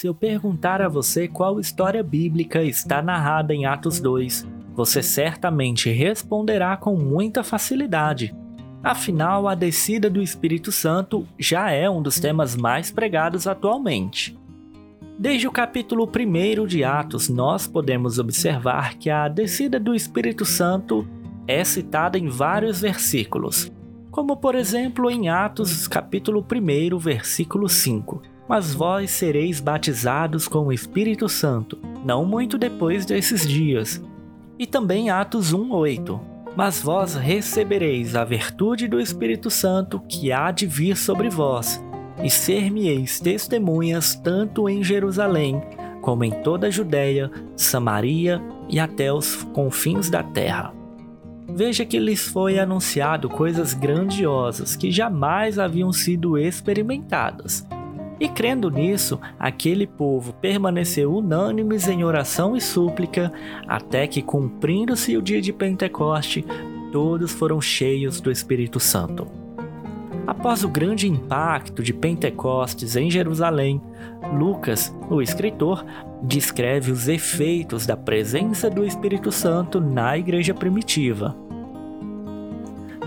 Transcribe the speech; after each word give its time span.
Se 0.00 0.06
eu 0.06 0.14
perguntar 0.14 0.80
a 0.80 0.88
você 0.88 1.28
qual 1.28 1.60
história 1.60 2.02
bíblica 2.02 2.62
está 2.62 3.02
narrada 3.02 3.54
em 3.54 3.66
Atos 3.66 4.00
2, 4.00 4.48
você 4.74 5.02
certamente 5.02 5.90
responderá 5.90 6.74
com 6.74 6.96
muita 6.96 7.44
facilidade. 7.44 8.34
Afinal, 8.82 9.46
a 9.46 9.54
descida 9.54 10.08
do 10.08 10.22
Espírito 10.22 10.72
Santo 10.72 11.28
já 11.38 11.70
é 11.70 11.90
um 11.90 12.00
dos 12.00 12.18
temas 12.18 12.56
mais 12.56 12.90
pregados 12.90 13.46
atualmente. 13.46 14.34
Desde 15.18 15.46
o 15.46 15.52
capítulo 15.52 16.08
1 16.08 16.66
de 16.66 16.82
Atos, 16.82 17.28
nós 17.28 17.66
podemos 17.66 18.18
observar 18.18 18.94
que 18.94 19.10
a 19.10 19.28
descida 19.28 19.78
do 19.78 19.94
Espírito 19.94 20.46
Santo 20.46 21.06
é 21.46 21.62
citada 21.62 22.16
em 22.16 22.26
vários 22.26 22.80
versículos, 22.80 23.70
como 24.10 24.34
por 24.38 24.54
exemplo 24.54 25.10
em 25.10 25.28
Atos 25.28 25.86
capítulo 25.86 26.42
1, 26.50 26.98
versículo 26.98 27.68
5 27.68 28.39
mas 28.50 28.74
vós 28.74 29.12
sereis 29.12 29.60
batizados 29.60 30.48
com 30.48 30.66
o 30.66 30.72
Espírito 30.72 31.28
Santo, 31.28 31.78
não 32.04 32.26
muito 32.26 32.58
depois 32.58 33.06
desses 33.06 33.46
dias. 33.46 34.02
E 34.58 34.66
também 34.66 35.08
Atos 35.08 35.52
1:8. 35.54 36.20
Mas 36.56 36.82
vós 36.82 37.14
recebereis 37.14 38.16
a 38.16 38.24
virtude 38.24 38.88
do 38.88 39.00
Espírito 39.00 39.50
Santo 39.50 40.00
que 40.00 40.32
há 40.32 40.50
de 40.50 40.66
vir 40.66 40.96
sobre 40.96 41.30
vós, 41.30 41.80
e 42.24 42.28
ser-me-eis 42.28 43.20
testemunhas 43.20 44.16
tanto 44.16 44.68
em 44.68 44.82
Jerusalém, 44.82 45.62
como 46.00 46.24
em 46.24 46.32
toda 46.32 46.66
a 46.66 46.70
Judéia, 46.70 47.30
Samaria 47.54 48.42
e 48.68 48.80
até 48.80 49.12
os 49.12 49.44
confins 49.52 50.10
da 50.10 50.24
terra. 50.24 50.74
Veja 51.48 51.84
que 51.84 52.00
lhes 52.00 52.26
foi 52.26 52.58
anunciado 52.58 53.28
coisas 53.28 53.74
grandiosas 53.74 54.74
que 54.74 54.90
jamais 54.90 55.56
haviam 55.56 55.92
sido 55.92 56.36
experimentadas 56.36 57.64
e 58.20 58.28
crendo 58.28 58.70
nisso, 58.70 59.18
aquele 59.38 59.86
povo 59.86 60.34
permaneceu 60.34 61.10
unânimes 61.14 61.88
em 61.88 62.04
oração 62.04 62.54
e 62.54 62.60
súplica, 62.60 63.32
até 63.66 64.06
que, 64.06 64.20
cumprindo-se 64.20 65.16
o 65.16 65.22
dia 65.22 65.40
de 65.40 65.54
Pentecoste, 65.54 66.44
todos 66.92 67.32
foram 67.32 67.62
cheios 67.62 68.20
do 68.20 68.30
Espírito 68.30 68.78
Santo. 68.78 69.26
Após 70.26 70.62
o 70.62 70.68
grande 70.68 71.08
impacto 71.08 71.82
de 71.82 71.94
Pentecostes 71.94 72.94
em 72.94 73.10
Jerusalém, 73.10 73.80
Lucas, 74.34 74.94
o 75.08 75.22
escritor, 75.22 75.82
descreve 76.22 76.92
os 76.92 77.08
efeitos 77.08 77.86
da 77.86 77.96
presença 77.96 78.68
do 78.68 78.84
Espírito 78.84 79.32
Santo 79.32 79.80
na 79.80 80.18
igreja 80.18 80.52
primitiva. 80.52 81.34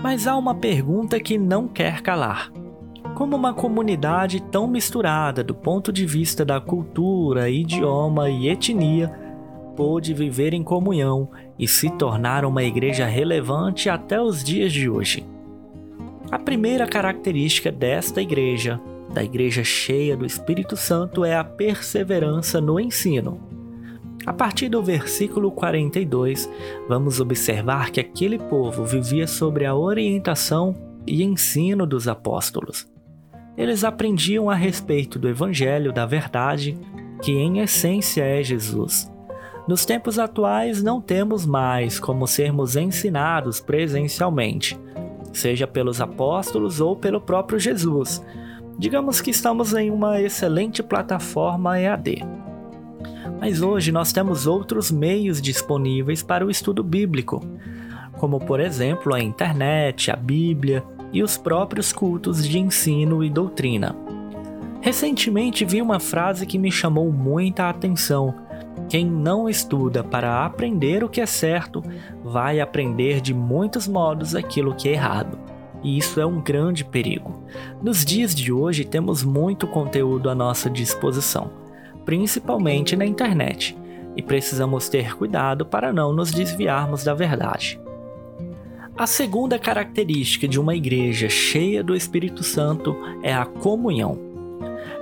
Mas 0.02 0.26
há 0.26 0.36
uma 0.36 0.56
pergunta 0.56 1.20
que 1.20 1.38
não 1.38 1.68
quer 1.68 2.02
calar. 2.02 2.50
Como 3.14 3.36
uma 3.36 3.54
comunidade 3.54 4.42
tão 4.42 4.66
misturada 4.66 5.44
do 5.44 5.54
ponto 5.54 5.92
de 5.92 6.04
vista 6.04 6.44
da 6.44 6.60
cultura, 6.60 7.48
idioma 7.48 8.28
e 8.28 8.48
etnia 8.48 9.08
pôde 9.76 10.12
viver 10.12 10.52
em 10.52 10.64
comunhão 10.64 11.30
e 11.56 11.68
se 11.68 11.90
tornar 11.90 12.44
uma 12.44 12.64
igreja 12.64 13.06
relevante 13.06 13.88
até 13.88 14.20
os 14.20 14.42
dias 14.42 14.72
de 14.72 14.88
hoje. 14.88 15.24
A 16.28 16.40
primeira 16.40 16.88
característica 16.88 17.70
desta 17.70 18.20
igreja, 18.20 18.80
da 19.12 19.22
igreja 19.22 19.62
cheia 19.62 20.16
do 20.16 20.26
Espírito 20.26 20.76
Santo, 20.76 21.24
é 21.24 21.36
a 21.36 21.44
perseverança 21.44 22.60
no 22.60 22.80
ensino. 22.80 23.40
A 24.26 24.32
partir 24.32 24.68
do 24.68 24.82
versículo 24.82 25.52
42, 25.52 26.50
vamos 26.88 27.20
observar 27.20 27.92
que 27.92 28.00
aquele 28.00 28.38
povo 28.38 28.84
vivia 28.84 29.28
sobre 29.28 29.66
a 29.66 29.74
orientação 29.74 30.74
e 31.06 31.22
ensino 31.22 31.86
dos 31.86 32.08
apóstolos 32.08 32.92
eles 33.56 33.84
aprendiam 33.84 34.50
a 34.50 34.54
respeito 34.54 35.18
do 35.18 35.28
Evangelho 35.28 35.92
da 35.92 36.04
Verdade, 36.04 36.78
que 37.22 37.32
em 37.32 37.60
essência 37.60 38.22
é 38.22 38.42
Jesus. 38.42 39.10
Nos 39.66 39.86
tempos 39.86 40.18
atuais, 40.18 40.82
não 40.82 41.00
temos 41.00 41.46
mais 41.46 41.98
como 41.98 42.26
sermos 42.26 42.76
ensinados 42.76 43.60
presencialmente, 43.60 44.78
seja 45.32 45.66
pelos 45.66 46.00
apóstolos 46.00 46.80
ou 46.80 46.96
pelo 46.96 47.20
próprio 47.20 47.58
Jesus. 47.58 48.22
Digamos 48.78 49.20
que 49.20 49.30
estamos 49.30 49.72
em 49.72 49.90
uma 49.90 50.20
excelente 50.20 50.82
plataforma 50.82 51.80
EAD. 51.80 52.22
Mas 53.40 53.62
hoje 53.62 53.90
nós 53.92 54.12
temos 54.12 54.46
outros 54.46 54.90
meios 54.90 55.40
disponíveis 55.40 56.22
para 56.22 56.44
o 56.44 56.50
estudo 56.50 56.82
bíblico, 56.82 57.40
como 58.18 58.38
por 58.40 58.60
exemplo 58.60 59.14
a 59.14 59.20
internet, 59.20 60.10
a 60.10 60.16
Bíblia 60.16 60.84
e 61.14 61.22
os 61.22 61.38
próprios 61.38 61.92
cultos 61.92 62.46
de 62.46 62.58
ensino 62.58 63.22
e 63.22 63.30
doutrina. 63.30 63.96
Recentemente 64.80 65.64
vi 65.64 65.80
uma 65.80 66.00
frase 66.00 66.44
que 66.44 66.58
me 66.58 66.70
chamou 66.70 67.10
muita 67.10 67.70
atenção. 67.70 68.34
Quem 68.88 69.06
não 69.06 69.48
estuda 69.48 70.02
para 70.02 70.44
aprender 70.44 71.04
o 71.04 71.08
que 71.08 71.20
é 71.20 71.26
certo, 71.26 71.82
vai 72.22 72.60
aprender 72.60 73.20
de 73.20 73.32
muitos 73.32 73.86
modos 73.86 74.34
aquilo 74.34 74.74
que 74.74 74.88
é 74.88 74.92
errado. 74.92 75.38
E 75.82 75.96
isso 75.96 76.20
é 76.20 76.26
um 76.26 76.42
grande 76.42 76.84
perigo. 76.84 77.44
Nos 77.80 78.04
dias 78.04 78.34
de 78.34 78.52
hoje 78.52 78.84
temos 78.84 79.22
muito 79.22 79.66
conteúdo 79.68 80.28
à 80.28 80.34
nossa 80.34 80.68
disposição, 80.68 81.50
principalmente 82.04 82.96
na 82.96 83.06
internet, 83.06 83.78
e 84.16 84.22
precisamos 84.22 84.88
ter 84.88 85.16
cuidado 85.16 85.64
para 85.64 85.92
não 85.92 86.12
nos 86.12 86.30
desviarmos 86.32 87.04
da 87.04 87.14
verdade. 87.14 87.83
A 88.96 89.08
segunda 89.08 89.58
característica 89.58 90.46
de 90.46 90.60
uma 90.60 90.72
igreja 90.72 91.28
cheia 91.28 91.82
do 91.82 91.96
Espírito 91.96 92.44
Santo 92.44 92.96
é 93.24 93.34
a 93.34 93.44
comunhão. 93.44 94.16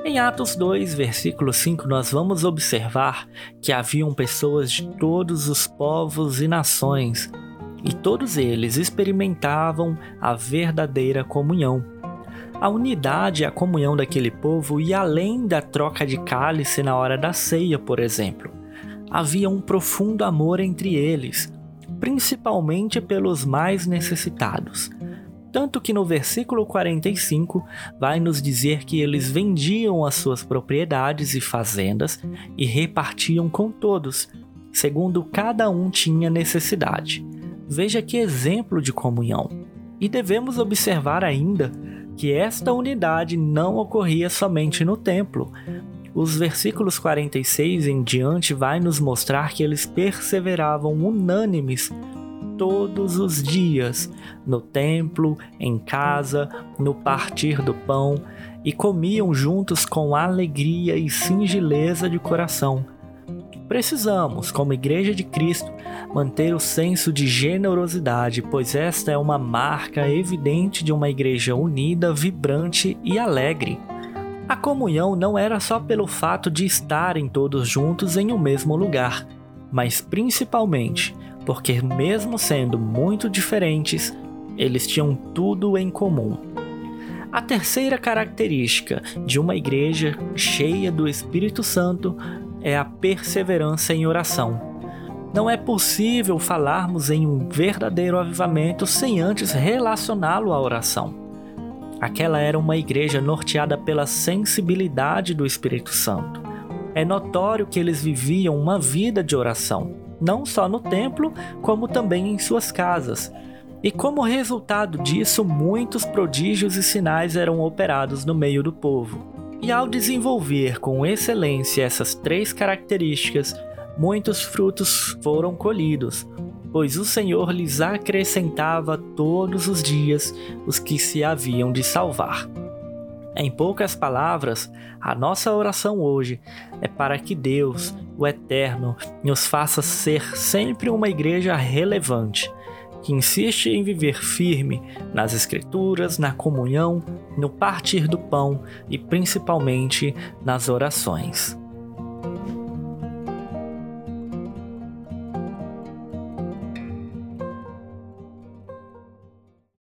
Em 0.03 0.19
Atos 0.19 0.57
2, 0.57 0.95
versículo 0.95 1.53
5, 1.53 1.87
nós 1.87 2.11
vamos 2.11 2.43
observar 2.43 3.29
que 3.61 3.71
haviam 3.71 4.15
pessoas 4.15 4.73
de 4.73 4.89
todos 4.97 5.47
os 5.47 5.67
povos 5.67 6.41
e 6.41 6.49
nações, 6.49 7.31
e 7.85 7.93
todos 7.93 8.39
eles 8.39 8.79
experimentavam 8.79 9.99
a 10.19 10.33
verdadeira 10.33 11.23
comunhão. 11.23 11.85
A 12.59 12.71
unidade 12.71 13.43
e 13.43 13.45
a 13.45 13.51
comunhão 13.51 13.95
daquele 13.95 14.31
povo 14.31 14.81
ia 14.81 15.01
além 15.01 15.47
da 15.47 15.61
troca 15.61 16.07
de 16.07 16.17
cálice 16.17 16.83
na 16.83 16.97
hora 16.97 17.19
da 17.19 17.35
ceia, 17.35 17.79
por 17.79 18.01
exemplo. 18.01 18.51
Havia 19.11 19.51
um 19.51 19.61
profundo 19.61 20.25
amor 20.25 20.61
entre 20.61 20.95
eles, 20.95 21.53
principalmente 22.03 23.01
pelos 23.01 23.45
mais 23.45 23.87
necessitados. 23.87 24.91
Tanto 25.53 25.81
que 25.81 25.93
no 25.93 26.05
versículo 26.05 26.67
45 26.67 27.65
vai 28.01 28.19
nos 28.19 28.43
dizer 28.43 28.85
que 28.85 29.01
eles 29.01 29.31
vendiam 29.31 30.05
as 30.05 30.17
suas 30.17 30.43
propriedades 30.43 31.33
e 31.37 31.41
fazendas 31.41 32.21
e 32.59 32.67
repartiam 32.67 33.49
com 33.49 33.71
todos, 33.71 34.29
segundo 34.73 35.23
cada 35.23 35.71
um 35.71 35.91
tinha 35.91 36.29
necessidade. 36.29 37.25
Veja 37.69 38.03
que 38.03 38.17
exemplo 38.17 38.83
de 38.83 38.93
comunhão. 38.93 39.49
E 40.01 40.09
devemos 40.09 40.59
observar 40.59 41.23
ainda 41.23 41.71
que 42.17 42.33
esta 42.33 42.73
unidade 42.73 43.37
não 43.37 43.77
ocorria 43.77 44.29
somente 44.29 44.85
no 44.85 44.97
templo, 44.97 45.53
os 46.15 46.37
versículos 46.37 46.99
46 46.99 47.87
em 47.87 48.03
diante 48.03 48.53
vai 48.53 48.79
nos 48.79 49.01
mostrar 49.01 49.53
que 49.53 49.63
eles 49.63 49.87
perseveravam 49.87 50.93
unânimes 50.93 51.91
todos 52.59 53.19
os 53.19 53.43
dias, 53.43 54.11
no 54.47 54.61
templo, 54.61 55.39
em 55.59 55.79
casa, 55.79 56.49
no 56.79 56.95
partir 56.95 57.63
do 57.63 57.75
pão, 57.75 58.23
e 58.65 58.73
comiam 58.73 59.33
juntos 59.33 59.85
com 59.85 60.15
alegria 60.15 60.97
e 60.97 61.09
singeleza 61.09 62.09
de 62.09 62.19
coração. 62.19 62.85
Precisamos, 63.67 64.51
como 64.51 64.75
Igreja 64.75 65.15
de 65.15 65.25
Cristo, 65.25 65.73
manter 66.15 66.55
o 66.55 66.61
senso 66.61 67.11
de 67.11 67.27
generosidade, 67.27 68.43
pois 68.43 68.75
esta 68.75 69.11
é 69.11 69.17
uma 69.17 69.39
marca 69.39 70.07
evidente 70.09 70.85
de 70.85 70.93
uma 70.93 71.09
igreja 71.09 71.55
unida, 71.55 72.13
vibrante 72.13 72.99
e 73.03 73.19
alegre. 73.19 73.79
A 74.53 74.57
comunhão 74.57 75.17
não 75.17 75.39
era 75.39 75.59
só 75.59 75.81
pelo 75.81 76.07
fato 76.07 76.51
de 76.51 76.67
estarem 76.67 77.27
todos 77.27 77.67
juntos 77.67 78.19
em 78.19 78.31
um 78.31 78.39
mesmo 78.39 78.77
lugar, 78.77 79.27
mas 79.73 80.03
principalmente 80.03 81.17
porque, 81.47 81.81
mesmo 81.81 82.39
sendo 82.39 82.79
muito 82.79 83.31
diferentes, 83.31 84.15
eles 84.59 84.87
tinham 84.87 85.15
tudo 85.15 85.79
em 85.79 85.89
comum. 85.89 86.37
A 87.33 87.41
terceira 87.41 87.97
característica 87.97 89.03
de 89.25 89.41
uma 89.41 89.57
igreja 89.57 90.19
cheia 90.37 90.93
do 90.93 91.09
Espírito 91.09 91.63
Santo 91.63 92.15
é 92.61 92.77
a 92.77 92.85
perseverança 92.85 93.95
em 93.95 94.07
oração. 94.07 94.61
Não 95.33 95.49
é 95.49 95.57
possível 95.57 96.39
falarmos 96.39 97.09
em 97.09 97.27
um 97.27 97.49
verdadeiro 97.49 98.19
avivamento 98.19 98.87
sem 98.87 99.19
antes 99.19 99.51
relacioná-lo 99.51 100.53
à 100.53 100.61
oração. 100.61 101.22
Aquela 102.03 102.41
era 102.41 102.59
uma 102.59 102.77
igreja 102.77 103.21
norteada 103.21 103.79
pela 103.79 104.07
sensibilidade 104.07 105.35
do 105.35 105.47
Espírito 105.47 105.91
Santo. 105.91 106.43
É 106.97 107.05
notório 107.05 107.65
que 107.65 107.79
eles 107.79 108.03
viviam 108.03 108.61
uma 108.61 108.77
vida 108.77 109.23
de 109.23 109.37
oração, 109.37 109.95
não 110.21 110.45
só 110.45 110.69
no 110.69 110.81
templo, 110.81 111.33
como 111.61 111.87
também 111.87 112.33
em 112.33 112.41
suas 112.41 112.73
casas. 112.73 113.33
E 113.85 113.93
como 113.93 114.21
resultado 114.21 114.99
disso, 114.99 115.45
muitos 115.45 116.05
prodígios 116.05 116.75
e 116.75 116.83
sinais 116.83 117.37
eram 117.37 117.61
operados 117.61 118.25
no 118.25 118.35
meio 118.35 118.65
do 118.65 118.73
povo. 118.73 119.25
E 119.63 119.71
ao 119.71 119.87
desenvolver 119.87 120.81
com 120.81 121.07
excelência 121.07 121.85
essas 121.85 122.17
três 122.17 122.53
características, 122.53 123.55
muitos 123.97 124.43
frutos 124.43 125.17
foram 125.23 125.55
colhidos, 125.55 126.27
pois 126.73 126.97
o 126.97 127.05
Senhor 127.05 127.53
lhes 127.53 127.81
acrescentava 127.81 128.97
todos 128.97 129.69
os 129.69 129.83
dias 129.83 130.35
os 130.67 130.79
que 130.79 130.99
se 130.99 131.23
haviam 131.23 131.71
de 131.71 131.83
salvar. 131.83 132.49
Em 133.37 133.51
poucas 133.51 133.95
palavras, 133.95 134.71
a 135.01 135.15
nossa 135.15 135.53
oração 135.53 136.01
hoje 136.01 136.41
é 136.81 136.89
para 136.89 137.19
que 137.19 137.35
Deus, 137.35 137.95
o 138.17 138.27
Eterno, 138.27 138.97
nos 139.23 139.47
faça 139.47 139.81
ser 139.81 140.37
sempre 140.37 140.91
uma 140.91 141.09
igreja 141.09 141.57
relevante, 141.57 142.53
que 143.03 143.13
insiste 143.13 143.71
em 143.71 143.83
viver 143.83 144.23
firme 144.23 144.83
nas 145.15 145.33
Escrituras, 145.33 146.19
na 146.19 146.33
comunhão, 146.33 147.03
no 147.37 147.49
partir 147.49 148.07
do 148.07 148.19
pão 148.19 148.63
e 148.89 148.99
principalmente 148.99 150.15
nas 150.45 150.69
orações. 150.69 151.62